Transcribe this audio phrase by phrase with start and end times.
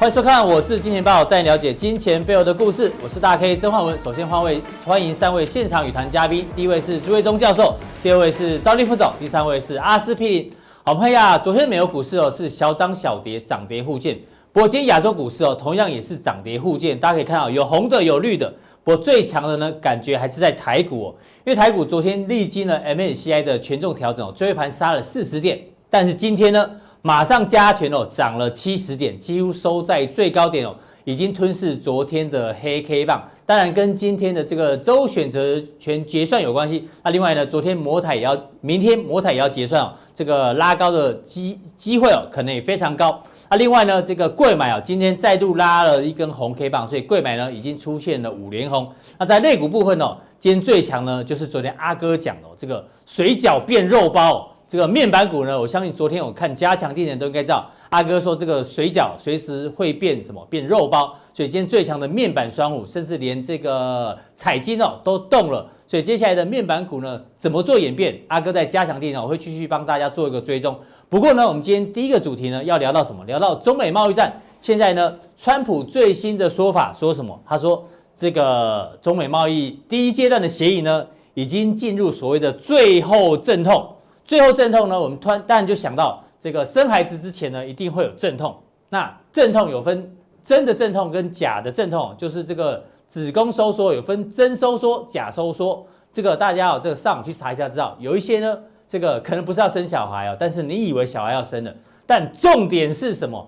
[0.00, 2.90] 欢迎收看，我是金钱豹，带你了解金钱背后的故事。
[3.04, 3.98] 我是大 K 曾焕文。
[3.98, 10.50] 首先欢位欢迎三位现场语谈嘉宾，第一位是朱卫忠教授，第二位是赵立副总，第三位是阿司匹林。
[10.84, 14.18] 好朋友啊，昨天美国股市哦是小涨小跌，涨跌互见。
[14.54, 18.50] 不过今天亚洲股市哦同样也是涨跌互见，大家可以看到有红的有绿的。
[18.82, 25.60] 不过最强的呢，感觉还是在台股哦，因为台股昨天历经了 MSCI 的权重调整哦，最后盘杀了四十点，
[25.90, 26.70] 但是今天呢？
[27.02, 33.26] 马上加权哦，涨了七十点，几乎收在最高点哦，已经吞噬昨天的黑 K 棒。
[33.46, 36.86] 当然跟今天的这个周选择权结算有关系。
[37.02, 43.20] 那另外呢，昨天摩台也要，明天摩台也要结算哦，这个拉高的机机会哦，可能也非常高。
[43.48, 48.92] 那另外呢，这个柜买哦，今天再度拉了一根红 K 棒，所以柜买呢已经出现了五连红。
[49.18, 54.54] 那在肋股部分哦，今天最强呢就是昨天阿哥讲的这个水饺变肉包。
[54.70, 68.16] 这个面板股呢，我相信昨天我看加强电人都应该知道，阿哥说这个水饺随时会变什么变肉包，所以今天最强的面板双虎，甚至连这个彩晶哦都动了，所以接下来的面板股呢怎么做演变？
[68.28, 70.78] 阿哥在加强电呢，我会继续帮大家做一个追踪。
[71.08, 73.24] 不过呢，我们今天第一个主题呢要聊到什么？
[73.24, 74.40] 聊到中美贸易战。
[74.60, 77.36] 现在呢，川普最新的说法说什么？
[77.44, 81.04] 他说这个中美贸易第一阶段的协议呢，
[81.34, 83.84] 已经进入所谓的最后阵痛。
[84.30, 88.56] 最后阵痛呢，我们突然当然就想到这个生孩子之前呢，一定会有阵痛。
[88.88, 95.84] 那阵痛有分真的阵痛跟假的阵痛，就是这个子宫收缩有分真收缩、假收缩。
[96.12, 98.56] 这个大家要这个上网去查一下，知道有一些呢，
[98.86, 101.74] 这个可能不是要生小孩哦，但是你以为小孩要生了，
[102.06, 103.44] 但重点是什么？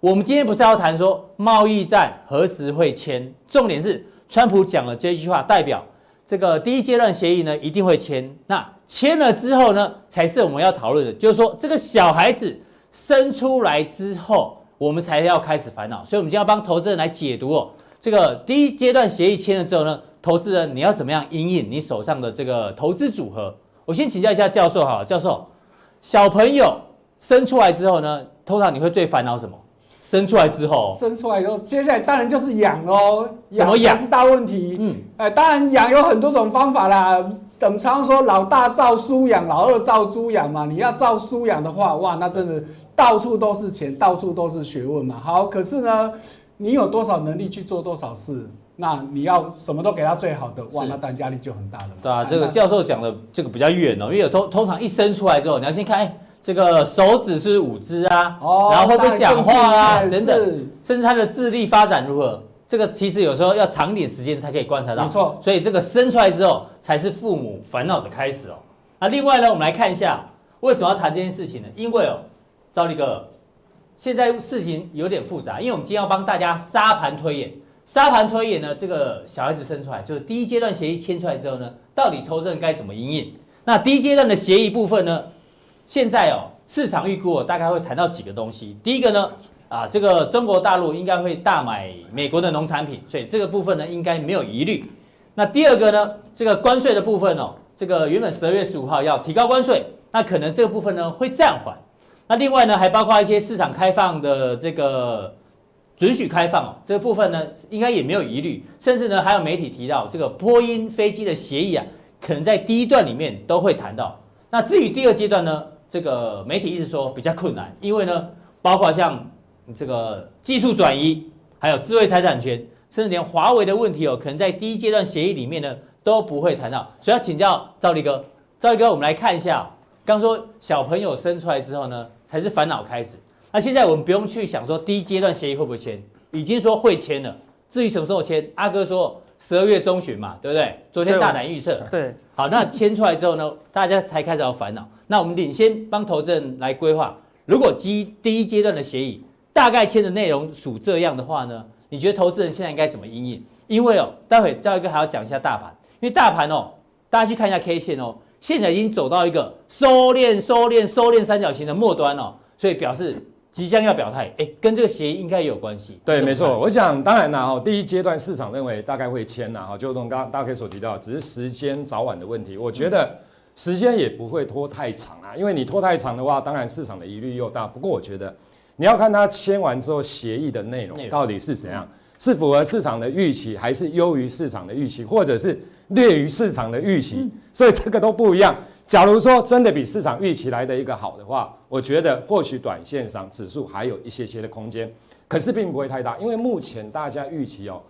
[0.00, 5.82] 我们今天不是要谈说贸易战何时会签，重点是川普讲了这句话，代表。
[6.32, 8.34] 这个第一阶段协议呢，一定会签。
[8.46, 11.12] 那签了之后呢，才是我们要讨论的。
[11.12, 12.58] 就是说，这个小孩子
[12.90, 16.02] 生出来之后，我们才要开始烦恼。
[16.06, 17.72] 所以，我们就要帮投资人来解读哦。
[18.00, 23.54] 这个第一阶段协议签了之后呢，投资人你要怎么样因应你手上的这个投资组合？
[23.84, 25.46] 我先请教一下教授哈，教授，
[26.00, 26.80] 小朋友
[27.18, 29.54] 生出来之后呢，通常你会最烦恼什么？
[30.02, 33.26] 生出来之后，生出来以后，接下来当然就是养喽。
[33.54, 34.76] 怎么养是大问题。
[34.80, 37.24] 嗯，哎，当然养有很多种方法啦。
[37.60, 40.66] 我们常说老大照书养，老二照猪养嘛。
[40.66, 42.60] 你要照书养的话，哇，那真的
[42.96, 45.20] 到处都是钱，到处都是学问嘛。
[45.22, 46.12] 好，可是呢，
[46.56, 48.50] 你有多少能力去做多少事？
[48.74, 51.90] 那你要什么都给他最好的，哇，那当然压力就很大了。
[52.02, 56.18] 对啊，这个教授讲的这个比较远哦，因为有通通常一生出来之后，你要先看，哎。
[56.42, 62.42] 这个手指是五只啊，哦，然后会不会讲话啊，等等，甚至他的智力发展如何？
[62.66, 65.04] 这个其实有时候要长点时间才可以观察到。
[65.04, 68.54] 没错，所以这个生出来之后才是父母烦恼的开始哦。
[68.98, 70.26] 那另外呢，我们来看一下
[70.60, 71.68] 为什么要谈这件事情呢？
[71.76, 72.18] 因为哦，
[72.72, 73.28] 赵立哥，
[73.94, 77.52] 现在事情有点复杂，因为我们今天要帮大家沙盘推演。
[77.84, 83.32] 沙盘推演呢，这个小孩子生出来就是第一阶段协议签出来之后呢，到底投资人该怎么因应？
[83.64, 85.22] 那第一阶段的协议部分呢？
[85.86, 88.76] 现在哦，市场预估哦，大概会谈到几个东西。
[88.82, 89.30] 第一个呢，
[89.68, 94.84] 啊，这个中国大陆应该会大买美国的农产品，所以这个部分呢，应该没有疑虑。
[95.34, 101.76] 那第二个呢，这个关税的部分哦，这个原本十二月十五号要提高关税，那可能这个部分呢会暂缓。
[102.28, 105.34] 那另外呢，还包括一些市场开放的这个
[105.96, 108.64] 准许开放哦，这个部分呢，应该也没有疑虑。
[108.78, 111.84] 甚至呢，还有媒体提到这个波音飞机的协议啊，
[112.20, 114.18] 可能在第一段里面都会谈到。
[114.48, 115.64] 那至于第二阶段呢？
[115.92, 118.26] 这个媒体一直说比较困难，因为呢，
[118.62, 119.30] 包括像
[119.74, 122.56] 这个技术转移，还有智慧财产权，
[122.88, 128.24] 甚至连华为的问题哦，可能在第一阶段协议里面呢都不会谈到，所以要请教赵立哥。
[128.58, 129.70] 赵立哥，我们来看一下，
[130.02, 133.18] 刚说小朋友生出来之后呢，才是烦恼开始。
[133.52, 137.36] 那现在我们不用去想说第一阶段协议会不会签，已经说会签了。
[137.68, 140.72] 至于什么时候签，阿哥说十二月中旬嘛，对不对？
[140.92, 141.84] 昨天大胆预测。
[141.90, 142.14] 对。
[142.36, 144.88] 好，那签出来之后呢， 大家才开始要烦恼。
[145.08, 149.20] 那我们领先帮投资人来规划，如果基第一阶段的协议
[149.52, 153.44] 大概签的内容属这样的话呢，你觉得投资人现在应该怎么应应？
[153.66, 156.70] 因为哦，待会赵一哥还要讲一下大盘，因为大盘哦，
[157.10, 163.16] 大家去看一下 K 线哦，现在已经走到一个收敛、收敛、收敛三角形的末端哦，所以表示
[163.52, 166.00] 即将要表态，哎，跟这个协议应该也有关系。
[166.04, 166.58] 对，没错。
[166.58, 172.56] 我想当然啦，哈，第一阶段市场认为大概会签呐，哈，就从刚刚大家可以所提到，只是时间早晚的问题。
[172.56, 173.14] 我觉得
[173.54, 177.66] 时间也不会拖太长啊，因为你拖太长的话，当然市场的疑虑又大。
[177.66, 178.34] 不过我觉得
[178.76, 181.86] 你要看他签完之后协议的内容到底是怎样。
[182.18, 187.28] 是符合市场的预期，还是优于市场的预期，或者是劣于市场的预期？
[187.52, 188.56] 所以这个都不一样。
[188.86, 194.92] 假如说真的比市场预期来的一个好的话，我觉得或许短线上指数还有一些些的空间，
[195.28, 197.80] 可是并不会太大，因为目前大家预期哦，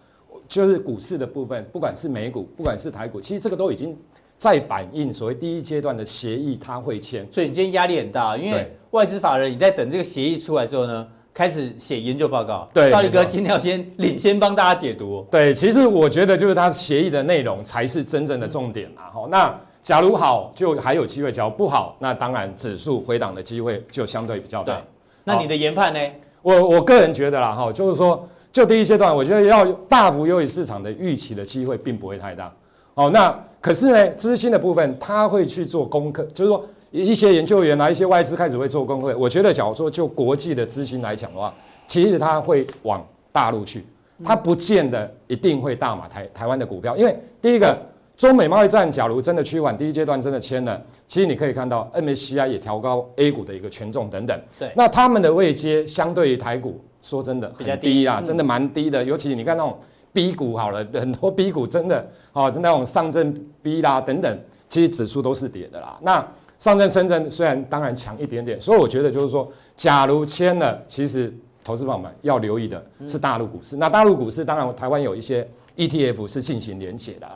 [0.48, 3.96] 就是股市的部分，不管是美股，不管是台股，其实这个都已经
[4.36, 7.26] 在反映所谓第一阶段的协议它会签。
[7.32, 11.08] 所以你今天压力很大，因为外资法人你在等这个协议出来之后呢？
[11.34, 15.26] 开始写研究报告，对，兆立哥今天要先领先帮大家解读。
[15.30, 19.08] 对，其实我觉得就是它协议的内容才是真正的重点啊。
[19.10, 24.80] 好，那假如好，就还有机会；假如不好，那当然指数回档的机会就相对比较大。
[25.24, 26.00] 那你的研判呢？
[26.40, 32.52] 我我个人觉得啦，哈，就是说，就第一阶段，我觉得要大幅优于市场的预期的机会并不会太大。
[32.94, 36.64] 哦，那可是呢，资金的部分他会去做功课，就是说。
[36.94, 39.16] 一些研究员啊，一些外资开始会做功课。
[39.16, 41.50] 我觉得，假如说就国际的资金来讲的话，
[41.86, 43.02] 其实它会往
[43.32, 43.82] 大陆去，
[44.22, 46.94] 它不见得一定会大买台台湾的股票。
[46.94, 47.74] 因为第一个，
[48.22, 54.40] 中美贸易战假如真的趋缓，第一阶段真的签了，其实你可以看到 MSCI 也调高 A 股的一个权重等等。
[54.60, 59.02] 对，那他们的位阶相对于台股，说真的很低啊，真的蛮低的。
[59.02, 59.76] 尤其你看那种
[60.12, 65.98] B 股好了，很多 B 股真的哦，那种上证 B 啦等等，其实指数都是跌的啦。
[66.02, 66.24] 那
[66.60, 73.76] 上证、深圳虽然当然强一点点，所以我觉得就是说，假如签了，其实投资朋友们要留意的是大陆股市。
[73.76, 75.44] 那大陆股市当然台湾有一些
[75.76, 77.26] ETF 是进行连结的。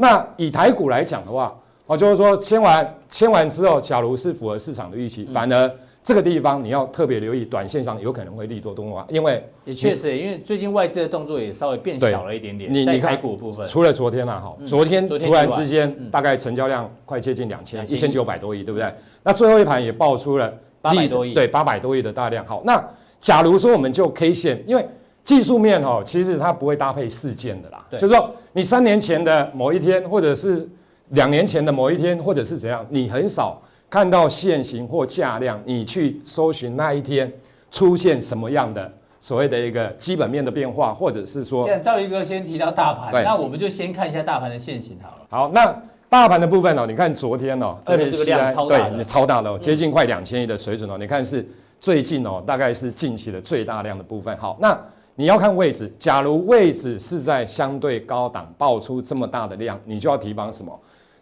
[0.00, 1.54] 那以台股来讲的话，
[1.86, 5.70] 哦，就是说签完签完之后，假如是符合市场的预期，反而。
[6.02, 12.72] 这个地方你要特别留意，短线上有可能会利多动化，因为也确实，因为最近外资的动作也稍微变小了一点点。
[12.72, 18.90] 你你看台股部分，除了昨天啊，哈，昨天突然之间大概成交量快接近两千一千九百多亿，对不对？
[19.22, 20.50] 那最后一盘也爆出了
[20.80, 22.42] 八百多亿，对，八百多亿的大量。
[22.46, 22.82] 好，那
[23.20, 24.88] 假如说我们就 K 线，因为
[25.22, 30.68] 技术面哈，其实它不会搭配事件的啦，就是说你三年前的某一天，或者是
[31.10, 33.60] 两年前的某一天，或者是怎样，你很少。
[33.88, 37.32] 看到现行或价量，你去搜寻那一天
[37.72, 38.88] 出现什么样的
[39.18, 45.26] 所谓的一个基本面的变化，或者是说，现在兆立哥先提到大盘，那我们就先看一下大盘的现行好了。
[45.28, 45.76] 好，那
[46.08, 51.44] 大盘的部分哦，你看昨天哦，这个量超大超大的哦，接近快两千亿的水准哦，你看是
[51.80, 54.36] 最近哦，大概是近期的最大量的部分。
[54.36, 54.80] 好，那
[55.20, 60.72] 你要看位置，假如位置是在相对高档爆出这么大的量，你就要提防什么？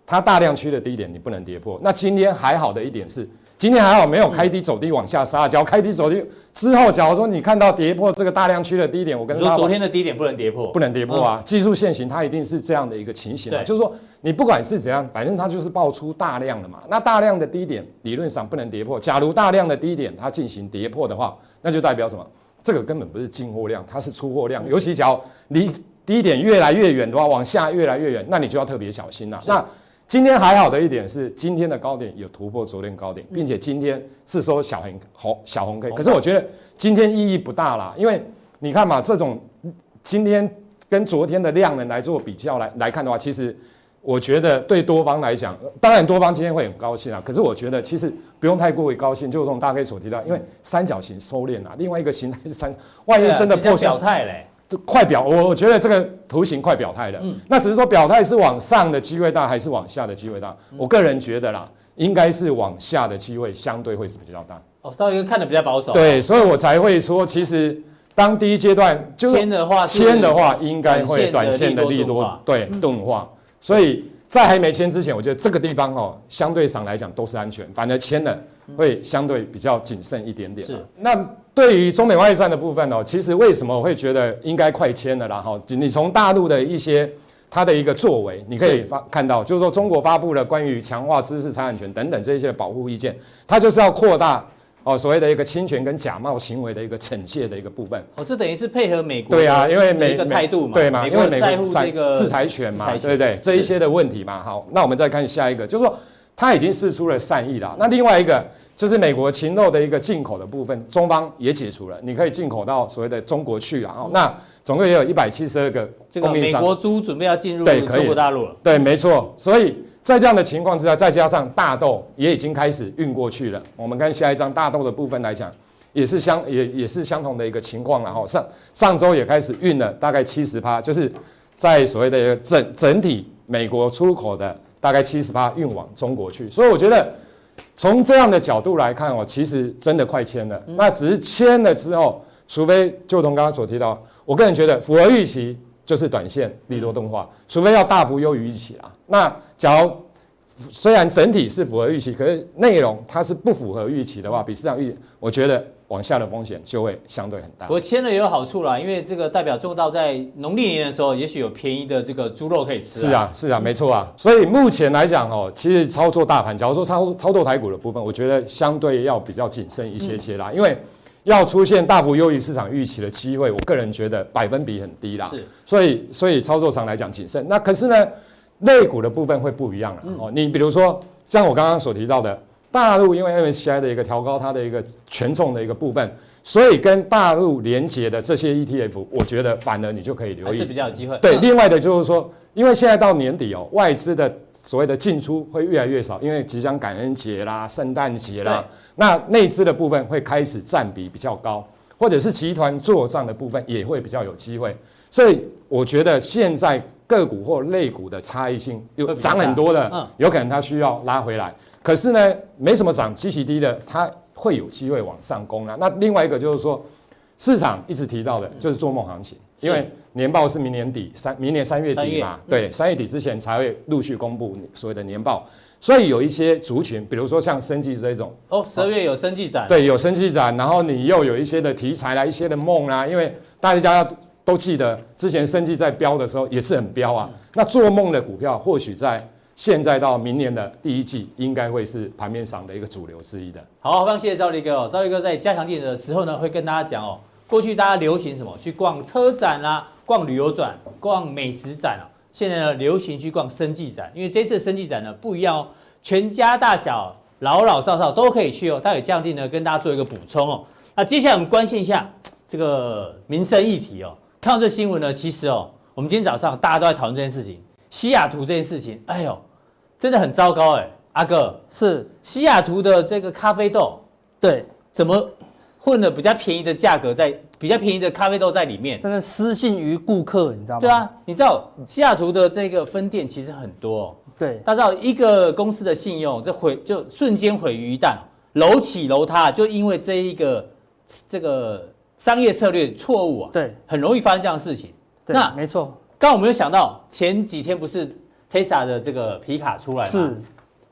[0.06, 1.80] 它大量区的低点你不能跌破。
[1.82, 5.48] 那今天还好的一点是，今天还好没有开低走低往下杀。
[5.48, 6.24] 只要开低走低
[6.54, 11.42] 之后，假如说你看到跌破这个大量区的低点，我跟你说昨天的低点不能跌破，不能跌破啊！
[11.44, 16.84] 技术线型它一定是这样的一个情形啊，就是说你不管是怎样，反正它就是爆出大量的嘛。
[16.88, 19.00] 那大量的低点理论上不能跌破。
[19.00, 22.24] 假如大量的低点它进行跌破的话，那就代表什么？
[22.62, 24.66] 这个根本不是进货量，它是出货量。
[24.68, 25.70] 尤其只要离
[26.04, 29.42] 低点越来越远的话，往下越来越远，那你就要特别小心了。
[29.46, 29.64] 那
[30.06, 36.42] 今天还好的一点是，今天的高点有突破昨天高点，并且今天是说小红红小红 K，可是我觉得
[36.76, 38.22] 今天意义不大啦，因为
[38.58, 39.38] 你看嘛，这种
[40.02, 40.50] 今天
[40.88, 43.54] 跟昨天的量能来做比较来来看的话，其实
[44.00, 52.74] 我觉得对多方来讲，当然多方今天会很高兴啊，可是我觉得其实不用太过于高兴，就这种大概所提到，因为三角形收敛啊，另外一个形态是三，
[53.04, 54.46] 万一真的破表态嘞。
[54.84, 57.18] 快表，我我觉得这个图形快表态了。
[57.22, 60.54] 嗯，那只是说表态是往上的机会大还是往下的机会大？
[60.76, 64.60] 我个人觉得啦，应该是往下的机会相对会是比较大。
[64.82, 65.90] 哦，稍微看的比较保守。
[65.92, 67.82] 对，所以我才会说，其实
[68.14, 73.26] 当第一阶段就签的话，签的话应该会短线的利多对钝化。
[73.60, 78.38] 所以在还没签之前，我觉得这个地方哦，相对上来讲都是安全，反而签了
[78.76, 80.66] 会相对比较谨慎一点点。
[80.66, 81.28] 是那。
[81.54, 85.40] 对于中美贸易战的部分哦，其实为什么我会觉得应该快签了啦？
[85.40, 87.10] 哈，你从大陆的一些
[87.50, 94.46] 它的一个作为，你可以发看到，就是说中国发布了关于强化知识产权等等这些保护意见，它就是要扩大
[94.88, 98.02] 哦所谓的一个侵权跟假冒行为的一个惩戒的一个部分。
[98.14, 103.38] 哦，这等于是配合美国对啊，因为美一个态度嘛，对嘛，因为美国在乎这个制裁权嘛，对不对？
[103.42, 104.42] 这一些的问题嘛。
[104.42, 105.98] 好，那我们再看下一个，就是说
[106.34, 107.76] 他已经释出了善意了。
[107.78, 108.44] 那另外一个。
[108.78, 113.92] 就是美国禽肉的一个进口的部分，中方也解除了，你可以进口到所谓的中国去啊。
[113.98, 115.84] 哦，那总共也有一百七十二个
[116.20, 116.60] 供应商。
[116.60, 118.54] 美国猪准备要进入中国大陆了。
[118.62, 119.34] 对，没错。
[119.36, 119.74] 所以
[120.08, 123.62] 在这样的情况之下，再加上大豆也已经开始运过去了。
[123.76, 125.52] 我们看下一张大豆的部分来讲，
[125.92, 128.26] 也是相也也是相同的一个情况了哈。
[128.26, 131.12] 上上周也开始运了大概七十趴，就是
[131.58, 137.12] 在所谓的整整体美国出口的大概七十趴运往中国去，所以我觉得
[137.76, 140.58] 从这样的角度来看哦，其实真的快签了。
[140.68, 145.54] 那只是签了之后，除非就同刚刚所提到，我个人觉得符合预期
[145.88, 148.92] 就是短线利多动画，除非要大幅优于预期啦。
[149.06, 149.90] 那假如
[150.70, 157.66] 虽然整体是符合预期，可是内容它是不符合预期的话，比市场预期，我觉得往下的风险就会相对很大。
[157.70, 163.00] 我签了也有好处啦，因为这个代表做到在农历年的时候，也许有便宜的这个猪肉可以吃。
[163.00, 164.12] 是啊，是啊，没错啊。
[164.14, 170.76] 所以目前来讲哦，其实操作大盘，假如说操操作台股的部分，我觉得相对要比较谨慎一些些啦，因为
[171.24, 175.28] 要出现大幅优于市场预期的机会，我个人觉得百分比很低啦。
[175.30, 177.46] 是，所以所以操作上来讲谨慎。
[177.48, 178.06] 那可是呢？
[178.62, 180.32] 类股的部分会不一样了哦。
[180.34, 182.36] 你比如说，像我刚刚所提到的，
[182.72, 191.18] 大陆因为 MSCI 的一个调高它的一个权重的一个部分，所以跟大陆连接的这些 ETF，我觉得反而你就可以留意，还是比较有机会。
[191.18, 198.64] 对，另外的就是说，因为现在到年底哦，外资的所谓的进出会越来越少，因为即将感恩节啦、圣诞节啦，
[198.94, 201.66] 那内资的部分会开始占比比较高，
[201.96, 204.76] 或者是集团做账的部分也会比较有机会。
[205.10, 206.82] 所以我觉得现在。
[207.08, 211.50] 个股或类股的差异性有涨很多的，有可能它需要拉回来。
[211.82, 215.76] 可是呢，没什么涨，基期低的，它会有机会往上攻了。
[215.80, 216.80] 那另外一个就是说，
[217.36, 225.44] 市场一直提到的就是做梦行情，因为年报是明年底三，明年三月底嘛，对，三月底之前才会陆续公布所谓的年报。
[225.80, 234.08] 所以有一些族群，比如说像生技这种，哦，十二月有生技展，对，有生技展，然后你又有一些的题材啦，一些的梦啦，因为大家要。
[234.44, 237.28] 都记得之前生技在飙的时候也是很飙啊。
[237.52, 239.22] 那做梦的股票或许在
[239.58, 243.60] 现在到明年的第一季应该会是盘面上的一个主流之一的。
[243.80, 244.88] 好，非常谢谢兆立哥哦。
[244.90, 248.56] 兆立哥在加强錠的时候呢，会跟大家讲哦，过去大家流行什么？
[248.62, 252.06] 去逛车展啦、逛旅游展，逛美食展啊。
[252.30, 255.66] 现在呢，流行去逛生技展，因为这次生技展呢不一样哦，
[256.00, 258.78] 全家大小、老老少少都可以去哦。
[258.78, 260.64] 待会加强錠呢跟大家做一个补充哦。
[260.94, 262.08] 那接下来我们关心一下
[262.48, 264.16] 这个民生议题哦。
[264.40, 267.60] 看到这新闻呢，其实哦，我们今天早上大家都在讨论这件事情，
[267.90, 269.36] 西雅图这件事情，哎呦，
[269.98, 273.98] 真的很糟糕哎，阿哥是西雅图的这个咖啡豆，
[274.40, 275.28] 对，怎么
[275.78, 280.80] 混了比较便宜的价格在比较便宜的咖啡豆在里面，真的失信于顾客，你知道吗？
[280.80, 288.16] 对啊，你知道西雅图的这个分店其实很多哦，对，大家知道一个公司的信用这毁就瞬间毁于一旦，
[288.54, 290.68] 楼起楼塌，就因为这一个
[291.28, 291.88] 这个。
[292.18, 294.92] 商业策略错误啊，对，很容易发生这样的事情。
[295.24, 295.84] 对，那没错。
[296.18, 298.12] 刚刚我们有想到前几天不是
[298.50, 300.10] Tesla 的这个皮卡出来吗？
[300.10, 300.40] 是，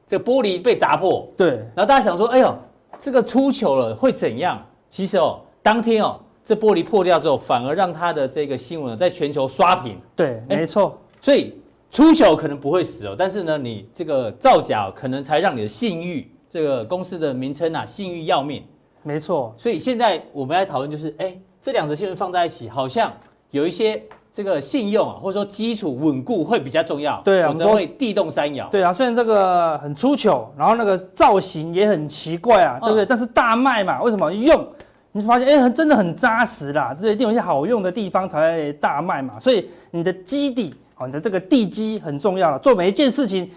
[0.06, 1.28] 这个玻璃被砸破。
[1.36, 1.48] 对。
[1.74, 2.54] 然后大家想说，哎呦，
[2.98, 4.64] 这个出糗了会怎样？
[4.88, 9.98] 其实哦，当天哦，这玻璃破掉之后，反而让它的这个新闻在全球刷屏。
[10.14, 10.98] 对，没错。
[11.20, 11.54] 所以
[11.90, 18.62] 出糗可能不会死哦，但是呢，你这个造假可能才让你的信誉，这个公司的名称啊，信誉要命。
[19.02, 23.12] 没错，所以现在我们来讨论就是，哎，这两则新闻放在一起，好像
[23.50, 24.02] 有一些
[24.36, 27.18] 这个信用啊，或者说基础稳固会比较重要。
[27.24, 28.68] 对啊，我们会地动山摇。
[28.68, 33.02] 对啊，虽然这个很出糗，然后那个造型也很奇怪啊，对不对？
[33.02, 34.62] 嗯、但是大卖嘛，为什么用？
[35.12, 39.40] 你发现哎，真的很扎实啦，对，一定有一些好用的地方才会大卖嘛。
[39.40, 42.58] 所以你的基底，哦，你的这个地基很重要了。
[42.58, 43.50] 做每一件事情，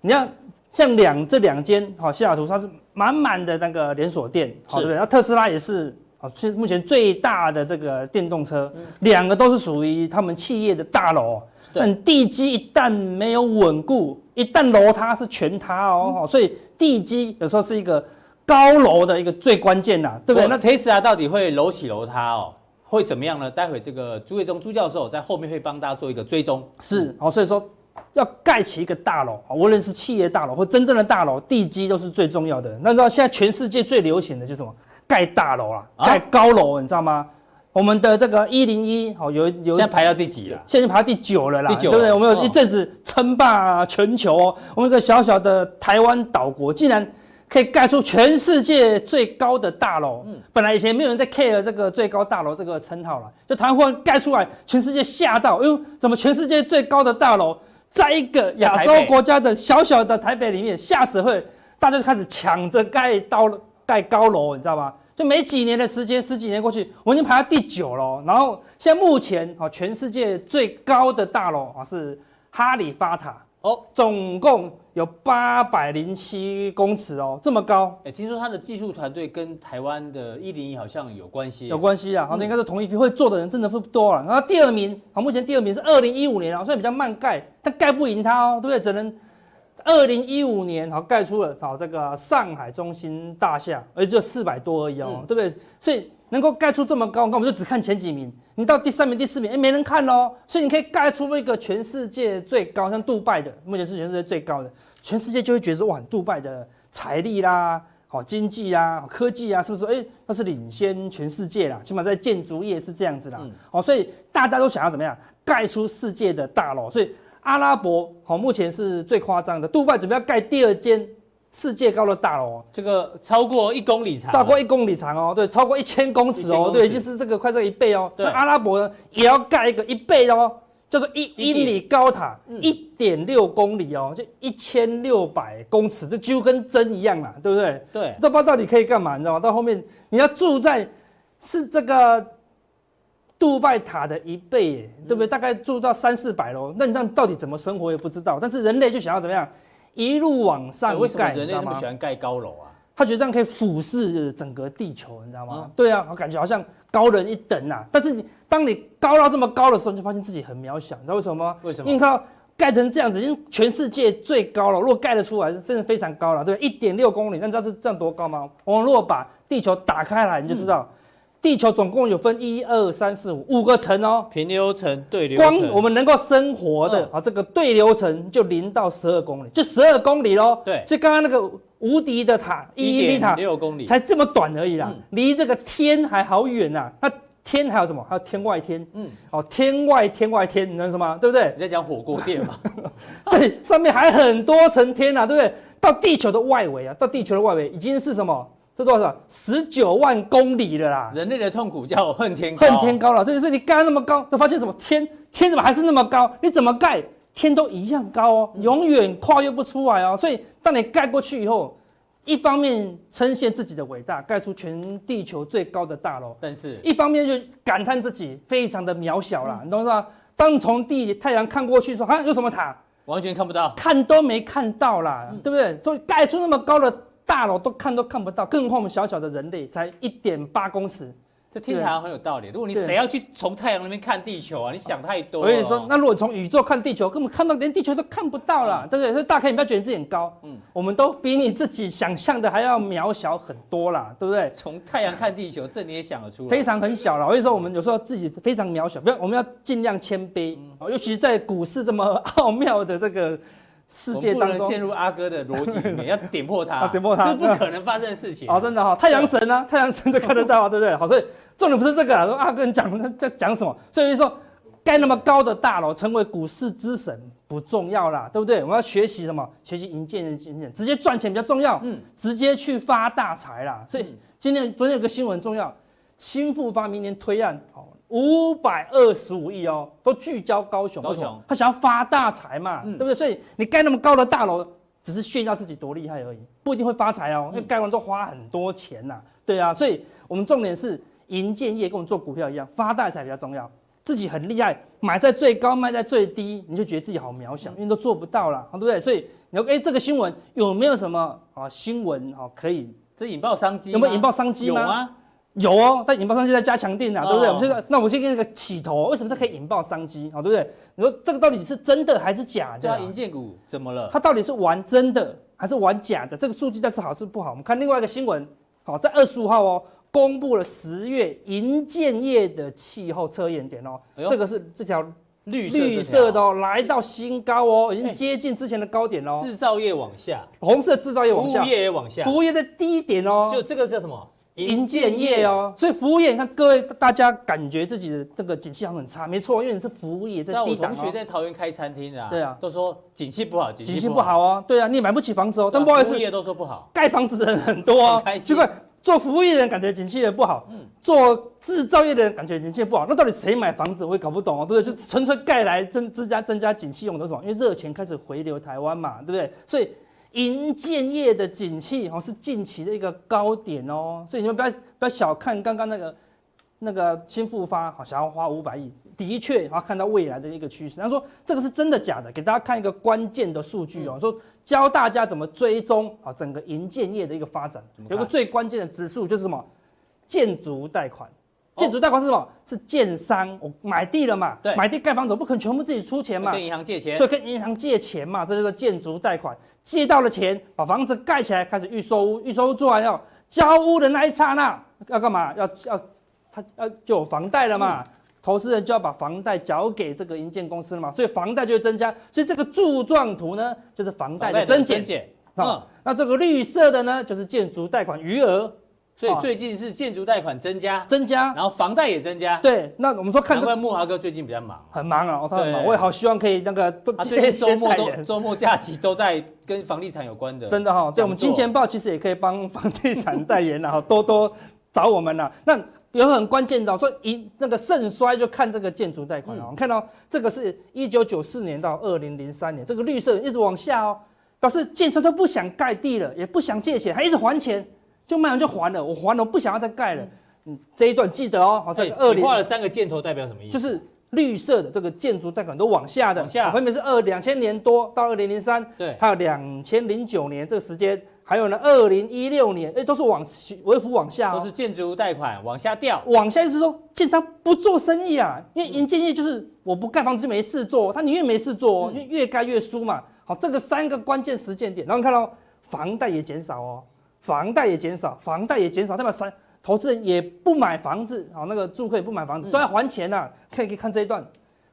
[0.00, 0.26] 你要
[0.72, 2.68] 像两这两间，好，西雅图它是。
[2.96, 4.96] 满满的那个连锁店，好对不对？
[4.96, 5.92] 那特斯拉也是，
[6.24, 11.42] 啊，是目前最大的这个电动车，两个都是属于他们企业的大楼。
[11.74, 16.24] 但地基一旦没有稳固，一旦楼塌是全塌哦。
[16.26, 18.02] 所以地基有时候是一个
[18.46, 20.48] 高楼的一个最关键呐，对不对？
[20.48, 22.54] 那 Tesla 到底会楼起楼塌哦？
[22.84, 23.50] 会怎么样呢？
[23.50, 26.66] 待会这个朱业忠朱教授在后面会帮大家做一个追踪。
[26.80, 27.62] 是，好，所以说。
[28.14, 32.76] 要盖起一个大楼啊，无论是企业大楼或真正的大楼，地基都是最重要的。
[32.80, 34.74] 那知道现在全世界最流行的就是什么？
[35.06, 37.26] 盖大楼啊，盖高楼，你知道吗？
[37.72, 40.62] 我们的这个一零一，好有有，现在排到第几了？
[40.64, 42.12] 现在排到第九了啦，第九，对不对？
[42.12, 44.56] 我们有一阵子称霸全球哦。
[44.76, 47.04] 我们一个小小的台湾岛国，竟然
[47.48, 50.22] 可以盖出全世界最高的大楼。
[50.26, 57.56] 嗯，本来以前没有人在 care 这个最高大楼这个称号了，就台湾忽然盖出来，全世界吓到，哎呦，怎么全世界最高的大楼？
[57.90, 61.44] 在一个亚洲国家的小小的台北里面，吓死会，
[61.78, 63.48] 大家就开始抢着盖高
[63.86, 64.92] 盖高楼，你知道吗？
[65.14, 68.20] 就没几年的时间，十几年过去，我们已经排到第九了。
[68.26, 72.18] 然后现在目前啊，全世界最高的大楼啊是
[72.50, 77.96] 哈利法塔，哦，总共有八百零七公尺哦，这么高。
[78.04, 82.26] 哎，听说他的技术团队跟台湾的一零一好像有关系，有关系啊。
[82.26, 84.24] 好，那应该是同一批，会做的人真的不多了。
[84.24, 88.80] 然后第二名，好，目前第二名是二零一五年啊，虽然比较慢盖，但盖不赢他哦，对不对？
[88.80, 89.14] 只能
[89.84, 95.54] 二零一五年好盖出了好这个上海中心大厦，而且就四百多而已哦，对不对？
[95.78, 96.10] 所以。
[96.30, 98.32] 能够盖出这么高，那我们就只看前几名。
[98.56, 100.34] 你到第三名、第四名，哎，没人看喽。
[100.48, 104.68] 所以你可以盖出一个全世界最高，像杜拜的，目前是全世界最高的，
[105.00, 109.84] 全世界就会觉得哇，杜拜的财力啦、好经济啊、科技啊，是不是？
[109.84, 113.40] 哎，那是领先全世界啦，起码在建筑业是这样子啦。
[113.70, 116.90] 哦，所以大家都想要怎么样盖出世界的大楼？
[116.90, 117.14] 所以
[117.44, 121.08] 阿拉伯好，目前是最夸张的，杜拜准备要盖第二间。
[121.56, 128.10] 世界高的大楼，这个超过一公里长，超过一公里长哦，对，超过一千公尺哦，对，就是这个快这一倍哦。
[128.16, 130.50] 那，阿拉伯呢也要盖一个一倍哦，
[130.90, 137.86] 叫做一英里高塔，一点六公里哦，就一千六百公尺，这几乎跟针一样嘛，对不对？
[137.92, 139.38] 对，这不知道到底可以干嘛，你知道吗？
[139.38, 140.84] 到后面你要住在
[141.38, 142.26] 是这个
[143.44, 145.26] 杜拜塔的一倍，对不对？
[145.26, 148.38] 大概住到三四百楼，那你这样到底怎么生活也不知道。
[148.40, 149.46] 但是人类就想要怎么样？
[149.92, 152.72] 一路往上盖，人类那么喜欢盖高楼啊？
[152.96, 155.64] 他觉得这样可以俯视整个地球，你知道吗？
[155.66, 157.84] 嗯、对啊，我感觉好像高人一等啊。
[157.92, 161.56] 但是你当你高到这么高的时候，你就发现自己很渺小，你知道为什么吗？
[161.62, 161.90] 为什么？
[161.90, 162.24] 因为看到
[162.56, 164.80] 盖成这样子，已经全世界最高了。
[164.80, 168.48] 如果盖得出来，真的非常高了，对不对，一点六公里，那你知道这这样多高吗？
[168.64, 170.88] 我们如果把地球打开来，你就知道。
[170.90, 170.94] 嗯
[171.44, 175.60] 地球总共有分一二三四五五个层哦，平流层、对流层。
[175.60, 180.58] 光我们能够生活的啊，这个对流层就零到十二公里，就十二公里喽。
[180.64, 181.42] 对，就刚刚那个
[181.80, 186.90] 无敌的塔，一英里塔六公里，才这么短而已啦，离这个天还好远呐。
[186.98, 187.12] 那
[187.44, 188.02] 天还有什么？
[188.08, 188.86] 还有天外天。
[188.94, 191.18] 嗯，哦，天外天外天，你知道什么？
[191.20, 191.52] 对不对？
[191.56, 192.58] 你在讲火锅店嘛？
[193.28, 195.52] 所以上面还很多层天呐，对不对？
[195.78, 198.48] 到地球的外围啊，到地球的外围已经是什么？
[198.76, 199.14] 这多少？
[199.28, 201.12] 十九万公里了啦！
[201.14, 203.24] 人类的痛苦叫恨天高，恨天高了。
[203.24, 204.74] 这就是你盖那么高，就发现什么？
[204.76, 206.28] 天天怎么还是那么高？
[206.42, 207.00] 你怎么盖，
[207.34, 210.16] 天都一样高哦，永远跨越不出来哦。
[210.16, 211.78] 所以当你盖过去以后，
[212.24, 219.60] 一方面称羡自己的伟大，盖出全地球最高的大楼，但是一方面就感叹自己非常的渺小啦。
[219.64, 220.04] 你懂吗？
[220.34, 222.76] 当从地太阳看过去说，啊，有什么塔？
[223.04, 225.80] 完全看不到，看都没看到啦，对不对？
[225.80, 226.92] 所以盖出那么高的。
[227.26, 231.12] 大楼都看都看不到，更何况我们小小的人类才一点八公尺，
[231.50, 232.48] 这听起来很有道理。
[232.48, 234.72] 如果你谁要去从太阳那边看地球啊？
[234.72, 235.42] 你想太多。
[235.42, 239.12] 我跟你说，那如果从宇宙看地球，根本看到连地球都看不到了，对不对？
[239.12, 244.50] 所以大家你不要觉得自己很高，嗯，我们都比你自己想象的还要渺小很多啦，对不对？
[244.54, 246.48] 从太阳看地球，这你也想得出来？
[246.48, 247.24] 非常很小了。
[247.24, 252.04] 我跟你说，我们有时候自己非常渺小，不要，我们要尽量谦卑，尤其是在股市这么
[252.36, 253.38] 奥妙的这个。
[253.86, 258.48] 世界当中陷入阿哥的逻辑里面， 要点破它，点破它，这不可能发生的事情。
[258.50, 259.64] 哦，真的哈，太阳神呢？
[259.70, 260.96] 太阳神就看得到啊，对不对？
[260.96, 261.24] 好，所以
[261.56, 262.24] 重点不是这个啊。
[262.26, 263.76] 说阿哥，你讲在讲什么？
[263.92, 264.36] 所以说
[264.82, 268.62] 盖那么高的大楼，成为股市之神不重要啦，对不对？
[268.62, 269.48] 我们要学习什么？
[269.62, 271.78] 学习营建营建，直接赚钱比较重要。
[271.82, 273.84] 嗯，直接去发大财啦。
[273.86, 275.74] 所以今天昨天有个新闻很重要，
[276.18, 277.88] 新富发明年推案，好。
[278.14, 281.02] 五百二十五亿哦，都聚焦高雄。
[281.02, 283.14] 高雄，他想要发大财嘛，嗯、对不对？
[283.14, 284.64] 所以你盖那么高的大楼，
[285.02, 287.48] 只是炫耀自己多厉害而已，不一定会发财哦。
[287.52, 289.74] 因为盖完都花很多钱呐、啊，对啊。
[289.74, 293.68] 所以我们重点是营建业跟我们做股票一样，发大财比较重要。
[294.04, 299.00] 自己很厉害，买在最高，卖在最低，你就觉得自己好渺小，因为都做不到了，对不对？
[299.00, 303.90] 所以你说，哎，这个新闻有没有什么啊新闻啊可以这引爆商机？
[303.90, 304.80] 有没有引爆商机吗？
[304.82, 305.10] 有啊。
[305.54, 307.48] 有哦，但引爆商机在加强定啊，对不对？
[307.48, 310.42] 我们现在，那我们先给你个起头，为什么它可以引爆商机啊？
[310.42, 310.68] 对不对？
[310.96, 312.80] 你说这个到底是真的还是假的？
[312.80, 314.10] 对啊，银建股怎么了？
[314.12, 316.36] 它到底是玩真的还是玩假的？
[316.36, 317.50] 这个数据但是好是不好？
[317.50, 318.44] 我们看另外一个新闻，
[318.82, 325.06] 好，在二十五号哦，公布了十月银建业的气候测验点哦，这个是这条
[325.44, 329.40] 绿绿色的哦，来到新高哦，已经接近之前的高点哦。
[329.40, 333.50] 制造业往下，红色制造业往下，服务业也往下，服务业在低点哦。
[333.52, 334.30] 就这个叫什么？
[334.54, 340.92] 营建业哦，所以服务业，你看各位大家感觉自己的这个景气好像很差，没错，因为你是服务业在低档。
[340.92, 348.70] 我同学在桃园开餐厅的，对啊，都说景气不好，景气不好哦，对啊，你也买不起房子哦，但不好意思，服务业都说不好，盖房子的人很多哦，奇怪，
[349.02, 354.94] 做服务业的人感觉景气也不好，嗯做制造业的人感觉景气不好，那到底谁买房子我也搞不懂哦，对不对？
[354.94, 357.42] 就纯粹盖来增增加增加景气用的什么？
[357.42, 359.52] 因为热钱开始回流台湾嘛，对不对？
[359.66, 359.88] 所以。
[360.34, 366.14] 营建业的景气哦，是近期的一个高点哦，所以你们不要不要小看刚刚那个
[366.78, 371.00] 那个新复发好想要花五百亿，的确，然后看到未来的一个趋势。
[371.00, 372.30] 他说这个是真的假的？
[372.32, 377.82] 给大家看一个关键的数据哦，说教大家怎么追踪啊整个银建业的一个发展。
[378.08, 379.64] 有个最关键的指数就是什么？
[380.26, 381.28] 建筑贷款。
[381.76, 382.48] 建筑贷款是什么？
[382.64, 384.56] 是建商我买地了嘛？
[384.62, 386.52] 对，买地盖房子我不可能全部自己出钱嘛？
[386.52, 389.56] 跟银行借钱，所以跟银行借钱嘛，这就是建筑贷款。
[389.84, 395.52] 借到了钱，把房子盖起来，开始预售屋，预售屋做完要交屋的那一刹那要干嘛？
[395.54, 396.00] 要要
[396.50, 398.02] 他要就有房贷了嘛？
[398.02, 398.10] 嗯、
[398.42, 401.10] 投资人就要把房贷缴给这个营建公司了嘛？
[401.12, 402.12] 所以房贷就会增加。
[402.30, 405.04] 所以这个柱状图呢，就是房贷的增减。
[405.56, 408.72] 嗯，那这个绿色的呢，就是建筑贷款余额。
[409.16, 412.58] 所以最近是建筑贷款增加，增加，然后房贷也增加。
[412.60, 415.84] 对，那我们说看，难怪木华哥最近比较忙，很忙啊，他很忙。
[415.84, 420.66] 我也好希望可以那个，他最近周末都周末假期都在跟房地产有关的。
[420.66, 424.52] 真的哈，在我们金钱豹其实也可以帮房地产代言， 然后多多
[424.92, 425.50] 找我们了。
[425.64, 425.78] 那
[426.10, 429.62] 有很关键的，说一那个盛衰就看这个建筑贷款啊。
[429.62, 434.18] 我们看到这个是一九九四年到二零零三年，这个绿色一直往下哦，
[434.58, 437.86] 表示建设都不想盖地了，也不想借钱，还一直还钱。
[438.26, 440.26] 就卖完就还了，我还了，我不想要再盖了。
[440.66, 441.82] 嗯，这一段记得哦。
[441.84, 443.72] 好，像二零画了三个箭头，代表什么意思？
[443.72, 453.44] 就是绿色的这个建筑贷款都往下的，往下，分别是二两千年多到二零零三，对，还有两千零九年这个时间，还有呢二零一六年，哎，都是往
[453.84, 456.22] 微幅往下，都是建筑贷款往下掉。
[456.26, 463.22] 往下意思是说，建商不做生意啊，因为银建业就是我不盖房子就没事做，他宁愿没事做，因为越盖越输嘛。
[463.44, 465.52] 好，这个三个关键时间点，然后你看到
[465.90, 467.02] 房贷也减少哦。
[467.44, 469.52] 房贷也减少，房贷也减少，代表三
[469.82, 473.52] 投资人也不买房子，好，那个住客也不买房子，都要还钱呐、啊。
[473.70, 474.42] 可以可以看这一段，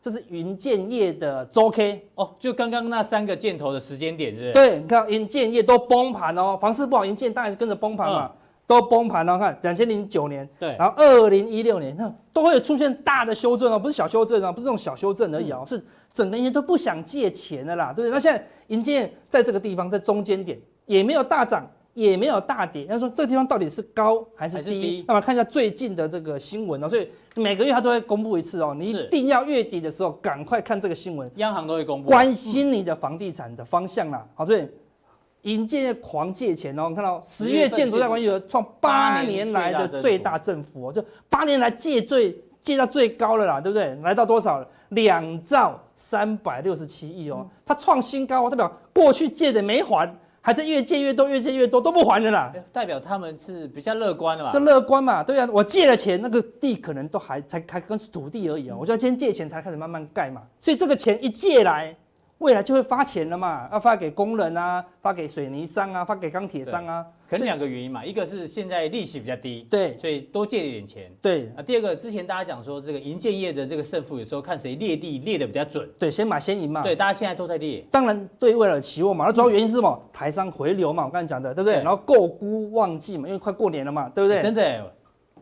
[0.01, 4.69] 这是营建业的周 K 哦，就刚刚那三个箭头的时间点，是不对？
[4.71, 8.37] 对，你看营建业都崩盘哦，房市不好，营建当然跟着崩盘嘛，嗯、
[8.67, 9.39] 都崩盘了。
[9.39, 18.11] 看两千零九年，对，然后二零一六年，那都会有出现大的修正哦，不是小修正哦，不是这种小修正而已哦，嗯、是整个人都不想借钱的啦，对不对？
[18.11, 21.65] 那现在银建业在这个地方，在中间点也没有大涨。
[21.93, 25.03] 也没有大跌，他说这个地方到底是高还是低？
[25.07, 34.25] 那么看一下最近的这个新闻哦，所以每个月他都会公布一次哦，你一定要月底的时候赶快看这个新闻，央行都会公布，关心你的房地产的方向啦。
[34.35, 34.65] 好，所以
[35.41, 43.93] 银建业狂借钱哦，你看到十月建筑贷款余额创八年来的最大振幅哦，就八年来借最借到最高了啦，对不对？
[44.03, 44.65] 来到多少？
[44.89, 50.09] 两兆三百六十七亿哦，它创新高哦，代表过去借的没还。
[50.41, 54.51] 还在越借越多，越借越多都不还的啦，代表他们是比较乐观的嘛？
[54.51, 61.95] 这乐观嘛，对啊，我借了钱，那个地可能都还才开跟是土地而已啊，我就要先借钱才开始慢慢盖嘛，所以这个钱一借来。
[62.39, 67.05] 未来就会发钱了嘛，要发给工人啊，发给水泥商啊，发给钢铁商啊。
[67.31, 71.09] 可能两个原因嘛，一个是现在利息比较低，对，所以多借一点钱。
[71.21, 75.89] 对啊，第二个之前大家讲说这个银建业的这个胜负，有时候看谁列地列的比较准。
[75.97, 76.83] 对，先买先赢嘛。
[76.83, 77.81] 对，大家现在都在列。
[77.89, 79.97] 当然对未来的期望嘛，那主要原因是什么？
[80.03, 81.77] 嗯、台商回流嘛，我刚才讲的，对不对？
[81.77, 84.41] 对然后购估旺季嘛，因为快过年了嘛，对不对？
[84.41, 84.93] 真的，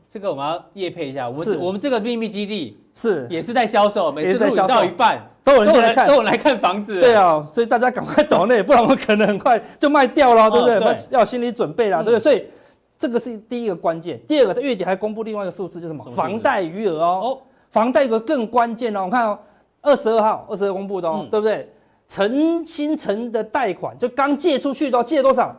[0.09, 5.21] 这个我们要夜配一下，我我们这个秘密基地是也是在销售，每次录影到一半。
[5.43, 6.99] 都有人来看，都有人来看房子。
[6.99, 10.97] 对啊，所以大家赶快抖内，不然我们可能很快就卖掉了，对不对？
[11.11, 12.19] 要有心理准备啦，对不对？
[12.19, 12.43] 所以
[12.97, 14.19] 这个是第一个关键。
[14.27, 16.03] 第二个，他月底还公布另外一个数字，就是什么？
[16.11, 17.39] 房贷余额哦。
[17.69, 19.37] 房贷有个更关键哦，我看哦，
[19.81, 21.67] 二十二号，二十二公布的哦，对不对？
[22.07, 25.55] 成新成的贷款就刚借出去的，借多少？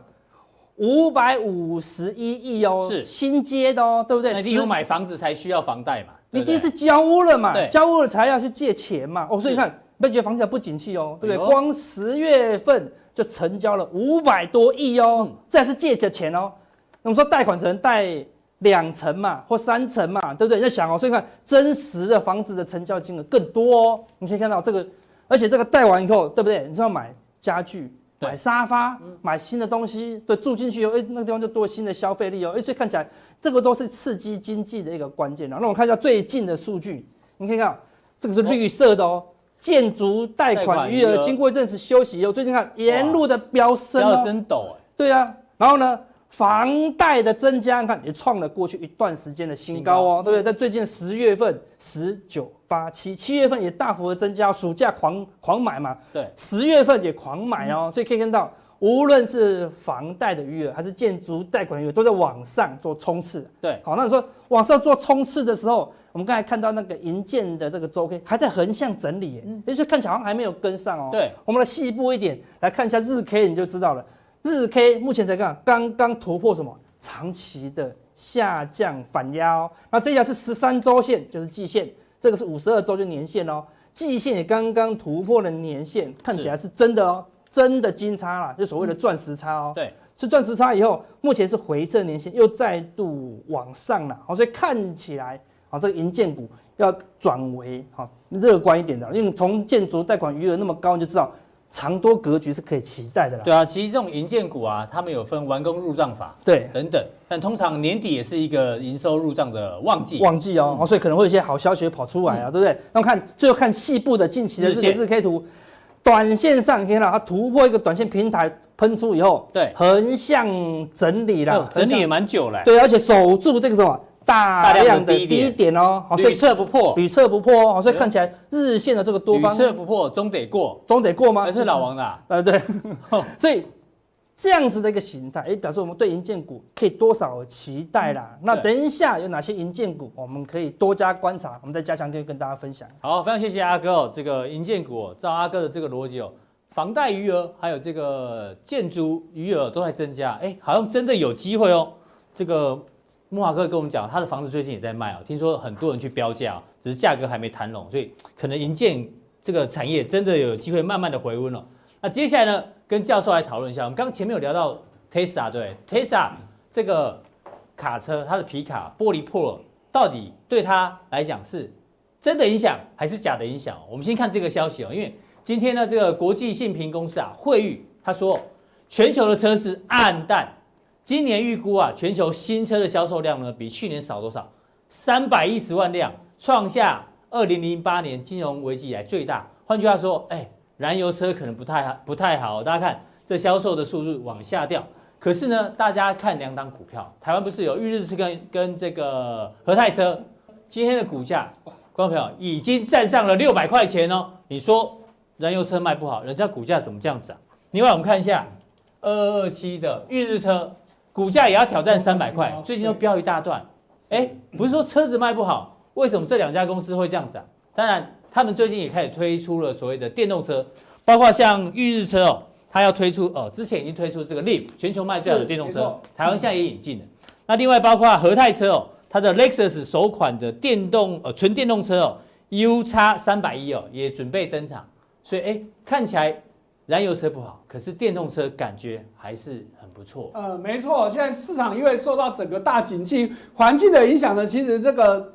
[0.81, 4.41] 五百五十一亿哦，是新接的哦，对不对？
[4.41, 6.13] 你有买房子才需要房贷嘛？
[6.31, 7.53] 你第一次交屋了嘛？
[7.67, 9.27] 交屋了才要去借钱嘛？
[9.29, 11.45] 哦，所以你看，不觉得房子不景气哦，对不对？
[11.45, 16.51] 光十月份就成交了五百多亿哦，这还是借的钱哦。
[17.03, 18.25] 那么说贷款只能贷
[18.59, 20.57] 两成嘛，或三成嘛，对不对？
[20.57, 23.99] 你在想哦，所以看真实的房子的成交金额更多哦。
[24.17, 24.83] 你可以看到这个，
[25.27, 26.65] 而且这个贷完以后，对不对？
[26.67, 27.93] 你知道买家具。
[28.21, 33.09] 买沙发，买新的东西，对，住进去以后，哎，那个地方就多新的消费力哦，哎，所以看起来
[33.41, 35.57] 这个都是刺激经济的一个关键了。
[35.59, 37.03] 那我们看一下最近的数据，
[37.37, 37.75] 你可以看，
[38.19, 39.23] 这个是绿色的哦，
[39.59, 45.99] 建筑贷款余额经过一阵子休息以后，最近看沿路的飙升哦，真陡哎，对啊，然后呢？
[46.31, 50.43] 房贷的增加，你看也创了过去一段时间的新高哦，对不对？
[50.43, 63.45] 在最近十月份，十九八七，七月份也大幅的增加，暑假狂狂买嘛，对，十月份也狂买哦，所以可以看到，无论是房贷的余额还是建筑贷款余额，都在往上做冲刺。
[63.59, 71.09] 对，好，那你说往上做冲刺的时候，我们刚才看到那个银建的这个周 K 还在横向整理，嗯，也就看起来好像还没有跟上哦。
[71.11, 74.05] 对，我们来细部一点来看一下日 K，你就知道了。
[74.43, 79.71] 日 K 目前才看刚刚突破什么长期的下降反压哦。
[79.89, 83.63] 那这条是十三周线，就是季线，这个是五十二周就年线哦。
[83.93, 89.73] 季线也刚刚突破了年线，看起来是真的哦，真的金叉啦，就所谓的钻石叉哦。
[89.75, 95.37] 对，是钻石叉以后，目前是回撤年线又再度往上了，好，所以看起来
[95.69, 101.29] 啊，这个银建股要转为好乐观一点的，因为从建筑贷款余额那么高，你就知道
[101.71, 103.43] 长多格局是可以期待的啦。
[103.45, 112.77] 对啊，其实这种银建股啊，他们有分完工入账法，对，等等，但通常年底也是一个营收入账的旺季，旺季哦，嗯、所以可能会有一些好消息跑出来啊，嗯、对不对？
[112.91, 115.43] 那我看最后看细部的近期的这个日 K 图，
[116.03, 120.45] 短线上可以看到它突破一个短线平台喷出以后，对，横向
[120.93, 123.99] 整理了，整理也蛮久了，对，而且守住这个什么？
[124.31, 131.41] 大量的低点哦，好屡测不破，屡测不破哦，所以看起来日线的这个多方屡测不破，终得过，终得过吗？
[131.43, 132.23] 还是老王的啊？
[132.29, 132.61] 呃，对，
[133.37, 133.65] 所以
[134.37, 138.37] 这样子的一个形态，哎，表示我们对银建股可以多少期待啦？
[138.41, 142.87] 那等一下有哪些银建股，我们可以多加观察，我们再加强跟跟大家分享。
[143.01, 146.31] 好，非常谢谢阿哥哦，这个银建股，照阿哥的这个逻辑哦，
[146.69, 151.89] 房贷余额还有这个建筑余额都在增加，哎，好像真的有机会哦，
[152.33, 152.81] 这个。
[153.33, 159.07] 木华哥跟我们讲，他的房子最近也在卖哦，听说很多人去标价，只是价格还没谈拢，所以可能营建
[159.41, 161.65] 这个产业真的有机会慢慢的回温了。
[162.01, 164.77] 那接下来呢，跟教授来讨论一下，我们刚前面有聊到
[165.09, 166.31] Tesla 对，Tesla
[166.69, 167.23] 这个
[167.77, 169.61] 卡车，它的皮卡玻璃破了，
[169.93, 171.71] 到底对他来讲是
[172.19, 173.77] 真的影响还是假的影响？
[173.89, 178.37] 我们先看这个消息哦，因为今天呢，这个国际信评公司啊，惠誉他说，
[178.89, 180.53] 全球的车市暗淡。
[181.11, 184.49] 今年预估啊，全球新车的销售量呢，比去年少多少？
[184.87, 189.45] 三百一十万辆，创下二零零八年金融危机以来最大。
[189.65, 192.63] 换句话说，哎，燃油车可能不太好，不太好。
[192.63, 194.87] 大家看这销售的速度往下掉。
[195.19, 200.17] 可是呢，大家看两档股票，台湾不是有裕日车跟跟这个和泰车，
[200.69, 201.51] 今天的股价，
[201.91, 204.29] 观众朋友已经站上了六百块钱哦。
[204.47, 204.97] 你说
[205.35, 207.35] 燃油车卖不好，人家股价怎么这样涨？
[207.71, 208.47] 另外我们看一下
[209.01, 210.73] 二二二七的裕日车。
[211.13, 213.65] 股价也要挑战三百块，最近都飙一大段。
[214.09, 217.45] 哎，不是说车子卖不好，为什么这两家公司会这样涨？
[217.75, 220.65] 当然，他们最近也开始推出了所谓的电动车，
[221.03, 227.05] 包括像裕日车哦，它要推出哦，之前已经推出这个 Leaf 全球卖最好的电动车，台湾现在也引进了。
[227.45, 232.17] 那另外包括和泰车哦，它的 Lexus 首款的电动呃纯电动车哦
[232.49, 234.87] ，U 叉三百一哦，也准备登场。
[235.23, 236.41] 所以哎，看起来。
[236.87, 240.31] 燃油车不好，可是电动车感觉还是很不错。
[240.33, 245.31] 呃，没错，现在市场因为受到整个大景气环境的影响呢，其实这个。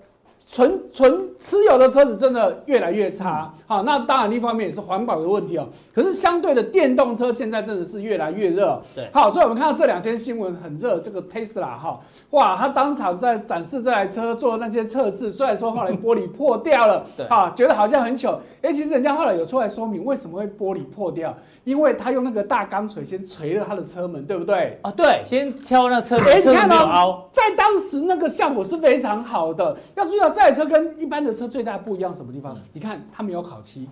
[0.49, 5.67] 纯纯持有的车子真的越来越差，好，那当然一方面也是环保的问题哦。
[5.93, 8.81] 可是相对的，电动车现在真的是越来越热。
[8.95, 11.99] 对，好，所以我们看到这两天新闻很热，这个 Tesla 哈，
[12.31, 24.79] 哇，他当场在展示这台车做那些测试，虽然说后来玻璃破掉了， 对，啊，觉得好像很糗，哎，其实人家后来有出来说明为什么会玻璃破掉，因为他用那个大钢锤先锤了他的车门，对不对？
[24.83, 30.36] 啊，对，先敲那车门，哎，你看哦，在当时那个效果是非常好的，要注意到。
[30.37, 32.55] 这台车跟一般的车最大不一样什么地方？
[32.75, 33.89] 你看它没有烤漆，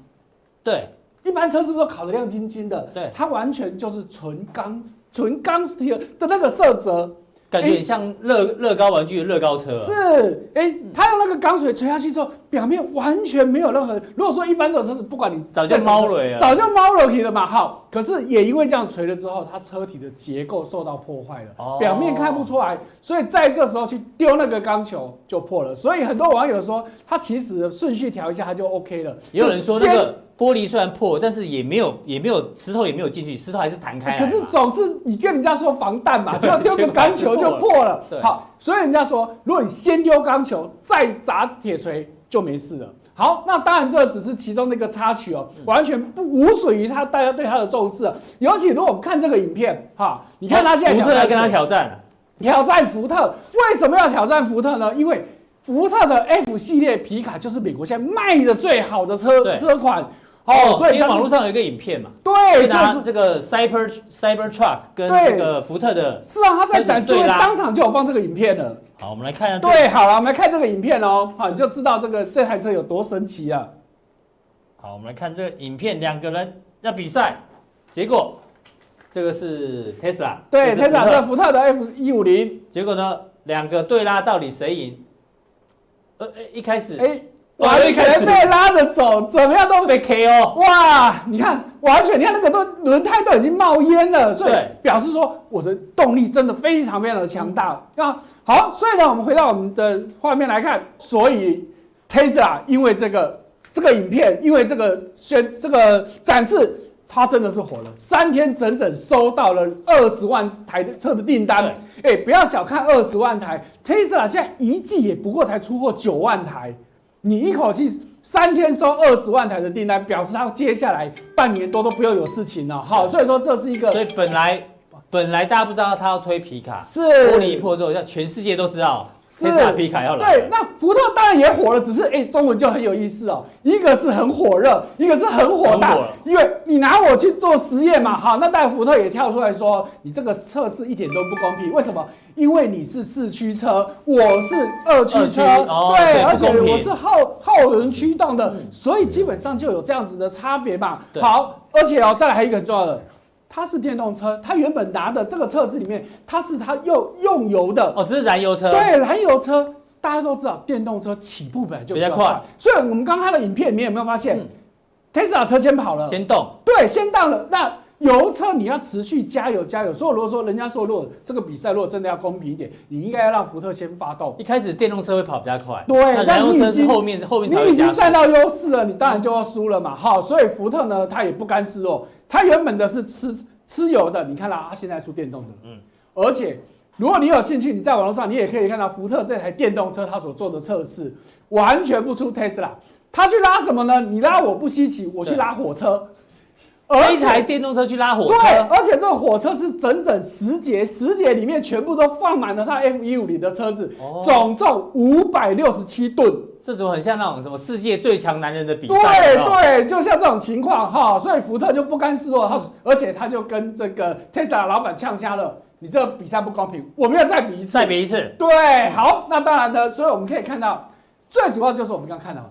[0.63, 0.87] 对，
[1.23, 2.83] 一般车是不是都烤的亮晶晶的？
[2.93, 7.11] 对，它完全就是纯钢纯钢铁的那个色泽。
[7.55, 9.71] 感觉很像乐乐高玩具的乐高车。
[9.85, 13.95] 是，哎，它用那个钢锤锤下去之后，表面完全没有任何。
[14.17, 17.47] 如果说一般的车子，不管你早就猫了，早就猫了的嘛。
[17.47, 25.73] 好，可是也因为这样锤了之后，它车体的结构受到破坏了，表面看不出来，所以在这时候去丢那个钢球就破了。
[25.73, 29.17] 所以很多网友说，它其实顺序调一下，它就 OK 了。
[29.31, 30.25] 也有人说那个。
[30.37, 34.19] 玻璃虽然破，但是也没有也没有石头也没有进去，石头还是弹开。
[34.19, 38.05] 可是总是你跟人家说防弹嘛，就要丢个钢球就破了。
[38.21, 42.89] 好，所以人家说，如果你先丢钢球再砸铁锤就没事了。
[43.15, 48.13] 好，那当然这只是其中的一个插曲哦，完全不无损于他大家对他的重视。
[48.41, 52.01] 尤其如果我们看这个影片，哈，你看他现在福特在跟他挑战，
[52.41, 54.93] 挑战福特，为什么要挑战福特呢？
[54.97, 55.25] 因为
[55.63, 60.05] 福特的 F 系列皮卡就是美国现在卖的最好的车车款。
[60.45, 68.77] 哦，所以网络上有一个影片嘛，对，拿这个 Cyber Cyber Truck 跟这个福特的，是啊，他在展示会当场就有放这个影片了。
[69.01, 69.59] 好，我们来看一下。
[69.59, 73.67] 对，好了，我们来看这个影片哦，好，你就知道这个这台车有多神奇啊。
[74.77, 77.41] 好，我们来看这个影片，两个人要比赛，
[77.91, 78.39] 结果
[79.11, 85.03] 这个是 Tesla，对，Tesla 是福特的 F 一五零，结果呢，两个对拉到底谁赢？
[86.19, 87.23] 呃，一开始，哎。
[87.59, 90.55] 完全被拉着走，怎么样都被 KO。
[90.61, 97.81] 哇，你看，完全你看那个都轮胎都已经冒烟了，所以表示说我的动力真的非常非常的强大。
[97.95, 101.65] 那好，所以呢，我们回到我们的画面来看，所以
[102.11, 103.41] Tesla 因为这个
[103.73, 106.81] 这个影片，因为这个宣这个展示。
[107.07, 111.65] 它真的是火了，三天整整收到了二十万台的车的订单。
[111.99, 116.75] 哎、欸，不要小看二十万台，Tesla 现在一季也不过才出货九万台，
[117.27, 117.89] 你一口气
[118.23, 122.83] 三天收二十万台的订单，表示他接下来半年多都不要有事情了。
[122.83, 123.91] 好，所以说这是一个。
[123.93, 124.63] 所以本来
[125.09, 129.09] 本来大家不知道他要推皮卡，是玻璃破之后，让全世界都知道。
[129.37, 133.45] 是皮卡要来，对，那福特当然也火了，只是哎、欸，中文就很有意思哦。
[133.65, 141.73] 一个是很火热，一个是很火大，因为你拿我去做实验嘛，好，那但福特也跳出来说，你这个测试一点都不公平。
[141.73, 142.07] 为什么？
[142.37, 151.01] 因为你是四驱车，我是二驱车，哦、对，而且我是后后轮驱动的，所以基本上就有这样子的差别嘛。
[151.21, 153.03] 好，而且哦，再来还有一个很重要的。
[153.55, 158.69] 它是电动车，它原本拿的这个测试里面，它是它用用油的哦，这是燃油车。
[158.73, 164.49] 对，燃油车大家都知道，电动车起步本来就比较快，所以我们刚看的影片里面有没有发现，嗯
[165.13, 167.47] ，Tesla 车先跑了，先动，对，先到了。
[167.49, 169.95] 那油车你要持续加油加油。
[169.95, 174.35] 所以如果说人家说，如果这个比赛如果真的要公平一点，你应该要让福特先发动。
[174.37, 179.95] 一开始电动车会跑比较快，对，那你已经后面后面你已经占到优势了，你当然就要输了嘛。
[179.95, 183.37] 好，所以福特呢，他也不甘示弱，他原本的是吃。
[183.67, 185.79] 吃油的，你看到它现在出电动的，嗯，
[186.13, 186.61] 而且
[186.99, 191.15] 如果你有兴趣，你在网络上你也可以看到福特这台电动车它所做的测试，
[191.49, 192.69] 完全不出 Tesla。
[193.11, 194.03] 它去拉什么呢？
[194.03, 196.09] 你拉我不稀奇，我去拉火车，
[197.11, 206.31] 一台电动车去拉火车，对，而且这个火车是整整十节，十节里面全部都放满了它 F 一五零的车子，哦、总重五百六十七吨。
[206.65, 218.35] 这种很像那种什么世界最强男人的比赛，对对，就像这种情况哈，所以福特就不甘示弱，他而且他就跟这个 Tesla 老板呛瞎了，你这个比赛不公平，我们要再比一次，再比一次。
[218.39, 220.89] 对，好，那当然呢，所以我们可以看到，
[221.29, 222.51] 最主要就是我们刚刚看到。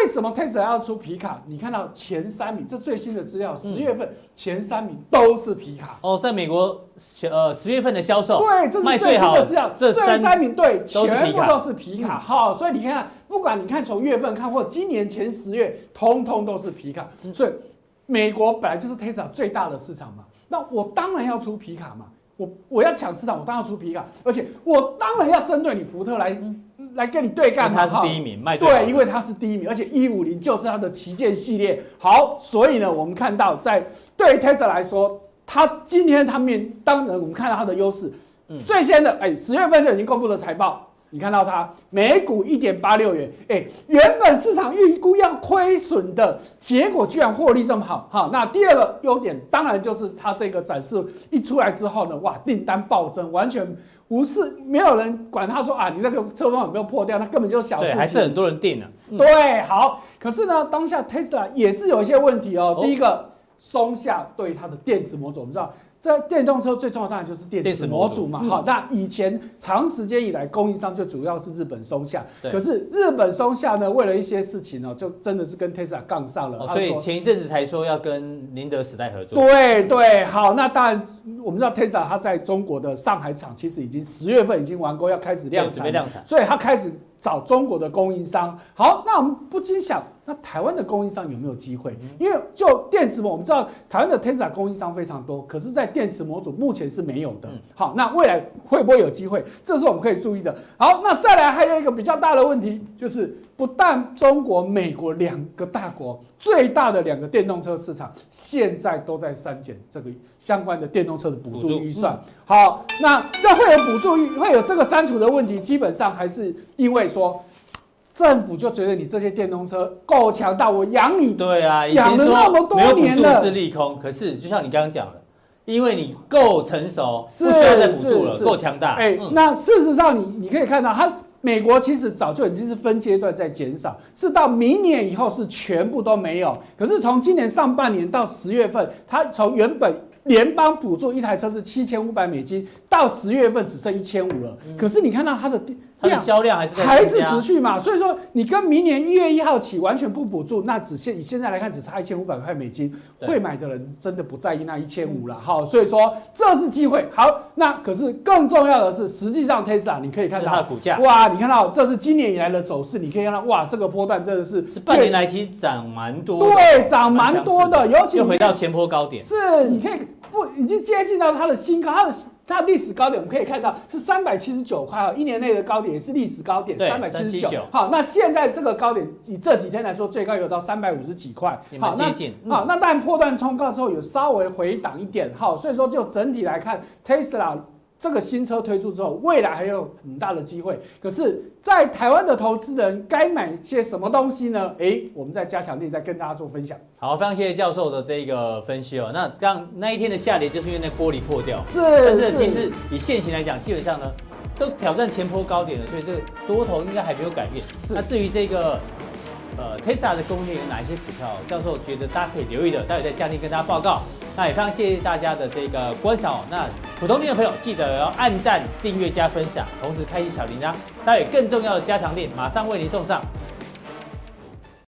[0.00, 1.42] 为什么 Tesla 要出皮卡？
[1.46, 5.98] 你看到前三名，这最新的资料，十月份前三名都是皮卡。
[6.00, 6.84] 哦，在美国，
[7.30, 12.18] 呃，十月份的销售，对，这是最新的资料，这最三名对，全部都是皮卡。
[12.18, 17.08] 好，所以你看，不管你看从月份看，或今年前十月，通通都是皮卡。
[17.32, 17.52] 所以
[18.06, 26.36] 美国本来就是 Tesla 最大的市场嘛，那我当然要出皮卡嘛，我我要抢市场，我当然要出皮卡，而且我当然要针对你福特来。
[26.94, 31.82] 来跟你对干，他是第一名，卖对，因为他是第一名，而且一五零就是他的旗舰系列。
[31.98, 38.12] 好，所以呢，我们看到在对于 Tesla 来说，他今天他面，当然我们看到他的优势，
[38.48, 40.88] 嗯，最先的，哎，十月份就已经公布了财报。
[41.14, 53.76] 你看到它每股一点八六元，哎，原本市场预估要亏损的结果，居然获利这么好，好，那第二个优点当然就是它这个展示一出来之后呢，哇，订单暴增，完全
[54.12, 62.84] 不是没有人管他说啊，你那个车窗有没有破掉，那根本就是小事情，还是很多人订了，嗯、对，好，可是呢，当下 Tesla 也是有一些问题哦，哦。
[62.84, 65.72] 第一个松下对它的电池模组，我们知道。
[66.02, 68.26] 这电动车最重要当然就是电池模组。
[68.26, 79.38] 嘛，好，那以前长时间以来供应商就主要是日本松下，可是日本松下呢，为了一些事情呢，就真的是跟 Tesla 杠上了，所以前一阵子才说要跟宁德时代合作。
[79.38, 81.06] 对对，好，那当然
[81.40, 86.92] 我们知道 Tesla 它在中国的上海厂其实已经十月份已经完工，要开始量产，量产，所以它开始。
[87.22, 91.96] 找中国的供应商，好，那我们不禁想，那台湾的供应商有没有机会？
[92.18, 97.48] 因为就电池模，我们知道台湾的 Tesla 供应商非常多，可是，在电池模组目前是没有的。
[97.74, 99.44] 好，那未来会不会有机会？
[99.62, 100.56] 这是我们可以注意的。
[100.76, 112.18] 好，那再来还有一个比较大的问题，就是不但中国、美国两个大国最大的两个电动车市场，现在都在删减这个相关的电动车的补助预算。
[112.44, 117.02] 好，那那会有补助，会有这个删除的问题，基本上还是因为。
[117.12, 117.44] 说
[118.14, 121.32] 政府就觉得你这些电动车够强大，我养你。
[121.32, 123.98] 对啊，养了那么多年了，没有补助是利空。
[123.98, 125.22] 可是就像你刚刚讲的，
[125.64, 128.94] 因为你够成熟，不需要再补助了，够强大。
[128.94, 136.56] 哎，那事实上你你可以看到，它美国其实早就已经是分阶段在减少，是到明年以后是全部都没有。
[136.76, 139.92] 可是从今年上半年到十月份，它从原本
[140.24, 144.56] 联邦补助一台车是七千五百美金，到十月份只剩一千五了。
[144.78, 145.60] 可是你看到它的
[146.02, 157.08] 它的销量还是还是持续嘛，所以说你跟明年一月一号起完全不补助，那只现以现在来看只差一千五百块美金，会买的人真的不在意那一千五了，好，所以说这是机会。
[157.14, 157.24] 好，
[157.54, 170.00] 那可是更重要的是，实际上 Tesla 你可以看到它的股价，哇，你看到这是今年以来的走势，你可以看到哇，这个波段真的是是半年来其实涨蛮多，对，涨蛮多的，尤其又回到前波高点，是你可以
[170.32, 172.14] 不已经接近到它的新高，它的。
[172.46, 177.62] 它历史高点我们可以看到是三百七十九块哦，一年内的高点也是历史高点，三百七十九。
[177.70, 182.34] 好，那现在这个高点以这几天来说，最高有到三百五十几块，好，接近。
[182.48, 187.58] 好，那当然破断冲高之后有稍微回档一点，好，所以说就整体来看，Tesla。
[188.02, 190.76] 这个新车推出之后，未来还有很大的机会。
[191.00, 194.74] 可是，在台湾的投资人该买些什么东西呢？
[194.78, 196.76] 诶，我们在加强錠再跟大家做分享。
[196.98, 199.12] 好，非常谢谢教授的这个分析哦。
[199.14, 201.62] 那刚那一天的下跌，就是因为那玻璃破掉。
[201.62, 204.10] 是，但是其实以现行来讲，基本上呢，
[204.58, 207.64] 都挑战前坡高点了，所以这个多头应该还没有改变。
[207.78, 207.94] 是。
[207.94, 208.80] 那至于这个
[209.56, 214.02] 呃 Tesla 的供应链有哪一些股票，教授觉得大家可以留意的，待会在加强錠跟大家报告。
[214.36, 216.44] 那也非常谢谢大家的这个观赏哦。
[216.50, 216.66] 那
[216.98, 220.72] 普通店的朋友记得要按赞、订阅、加分享，同时开启小铃铛。
[221.04, 223.20] 待会更重要的加强店马上为您送上。